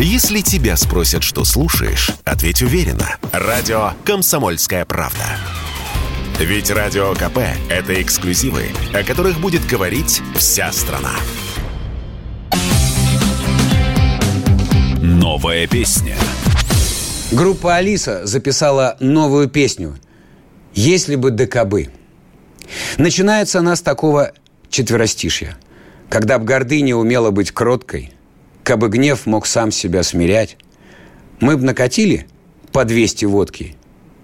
[0.00, 3.16] Если тебя спросят, что слушаешь, ответь уверенно.
[3.32, 5.24] Радио «Комсомольская правда».
[6.38, 7.38] Ведь Радио КП–
[7.68, 11.16] это эксклюзивы, о которых будет говорить вся страна.
[15.02, 16.14] Новая песня.
[17.32, 19.96] Группа «Алиса» записала новую песню
[20.74, 21.90] «Если бы ДКБ».
[22.98, 24.30] Начинается она с такого
[24.70, 25.58] четверостишья.
[26.08, 28.12] Когда б гордыня умела быть кроткой,
[28.68, 30.58] Кабы гнев мог сам себя смирять,
[31.40, 32.26] Мы б накатили
[32.70, 33.76] по 200 водки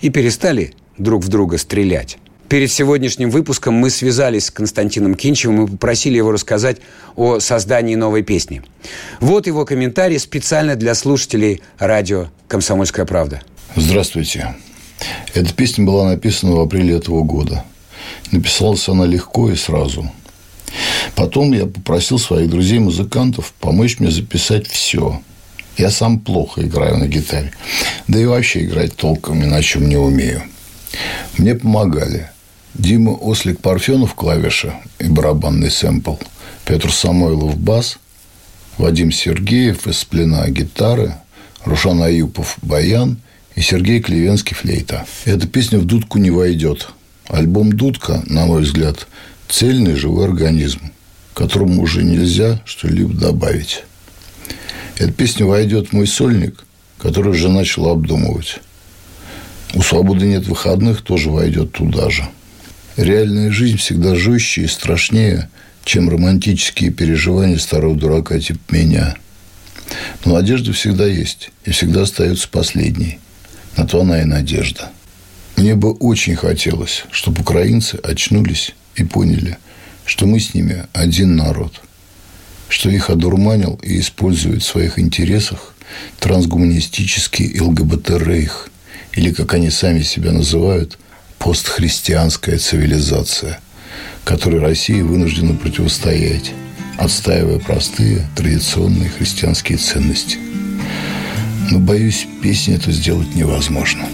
[0.00, 2.18] И перестали друг в друга стрелять.
[2.48, 6.78] Перед сегодняшним выпуском мы связались с Константином Кинчевым и попросили его рассказать
[7.14, 8.62] о создании новой песни.
[9.20, 13.42] Вот его комментарий специально для слушателей радио «Комсомольская правда».
[13.76, 14.56] Здравствуйте.
[15.34, 17.64] Эта песня была написана в апреле этого года.
[18.32, 20.10] Написалась она легко и сразу.
[21.14, 25.20] Потом я попросил своих друзей-музыкантов помочь мне записать все.
[25.76, 27.52] Я сам плохо играю на гитаре.
[28.08, 30.42] Да и вообще играть толком ни на чем не умею.
[31.38, 32.30] Мне помогали
[32.74, 36.16] Дима Ослик Парфенов клавиша и барабанный сэмпл,
[36.64, 37.98] Петр Самойлов бас,
[38.78, 41.14] Вадим Сергеев из Сплена гитары,
[41.64, 43.18] Рушан Аюпов баян
[43.54, 45.06] и Сергей Клевенский флейта.
[45.24, 46.88] Эта песня в дудку не войдет.
[47.28, 49.06] Альбом «Дудка», на мой взгляд,
[49.48, 50.80] цельный живой организм,
[51.34, 53.84] которому уже нельзя что-либо добавить.
[54.98, 56.64] Эта песня войдет в мой сольник,
[56.98, 58.60] который уже начал обдумывать.
[59.74, 62.28] У «Свободы нет выходных» тоже войдет туда же–
[62.96, 65.48] Реальная жизнь всегда жестче и страшнее,
[65.84, 69.16] чем романтические переживания старого дурака типа меня.
[70.26, 73.18] Но надежда всегда есть и всегда остается последней.
[73.78, 74.90] На то она и надежда.
[75.56, 79.56] Мне бы очень хотелось, чтобы украинцы очнулись и поняли,
[80.04, 81.80] что мы с ними один народ,
[82.68, 85.74] что их одурманил и использует в своих интересах
[86.18, 88.70] трансгуманистический ЛГБТ-рейх,
[89.14, 90.98] или, как они сами себя называют,
[91.38, 93.60] постхристианская цивилизация,
[94.24, 96.52] которой Россия вынуждена противостоять,
[96.98, 100.38] отстаивая простые традиционные христианские ценности.
[101.70, 104.06] Но, боюсь, песню эту сделать невозможно.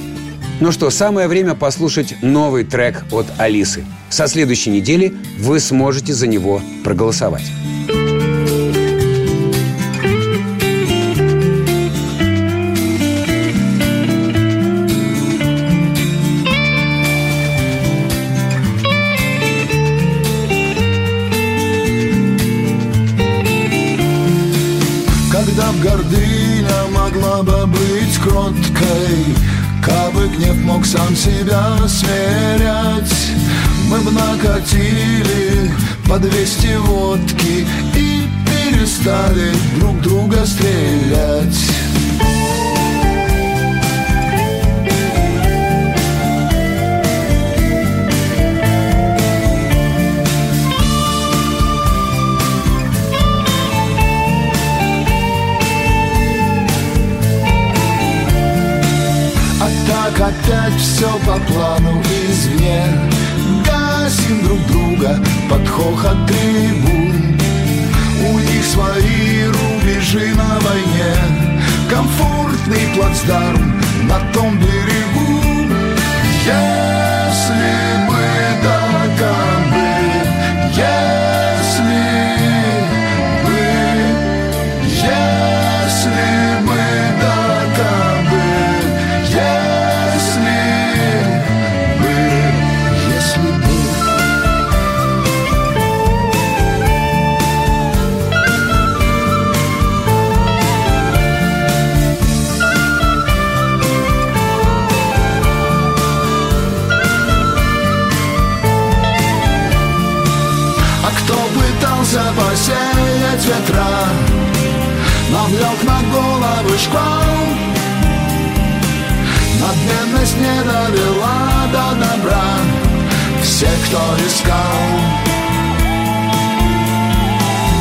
[0.61, 3.85] Ну что, самое время послушать новый трек от Алисы.
[4.11, 7.45] Со следующей недели вы сможете за него проголосовать.
[25.83, 29.35] гордыня могла бы быть кроткой
[29.83, 33.15] Кабы гнев мог сам себя смирять
[33.89, 35.71] Мы бы накатили
[36.09, 41.68] по двести водки И перестали друг друга стрелять
[60.29, 62.85] опять все по плану извне
[63.65, 65.19] Гасим друг друга
[65.49, 67.39] под хохот трибун.
[68.31, 71.15] У них свои рубежи на войне.
[71.89, 75.08] Комфортный плацдарм на том берегу
[112.59, 113.87] посеять ветра
[115.31, 117.23] Навлек на головы шквал
[119.61, 122.45] Надменность не довела до добра
[123.43, 124.79] Все, кто искал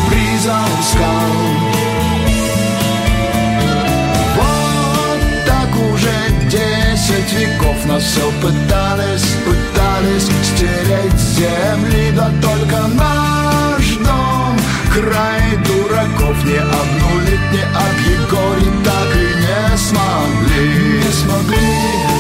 [0.10, 1.34] Приза ускал
[4.36, 13.17] Вот так уже десять веков Нас все пытались, пытались Стереть с земли, да только дом
[14.98, 22.17] край дураков Не обнулить, не объегорить Так и не смогли Не смогли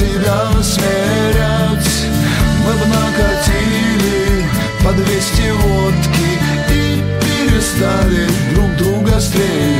[0.00, 1.90] себя смирять.
[2.64, 4.46] Мы бы накатили
[4.82, 6.30] по 200 водки
[6.70, 9.79] И перестали друг друга стрелять.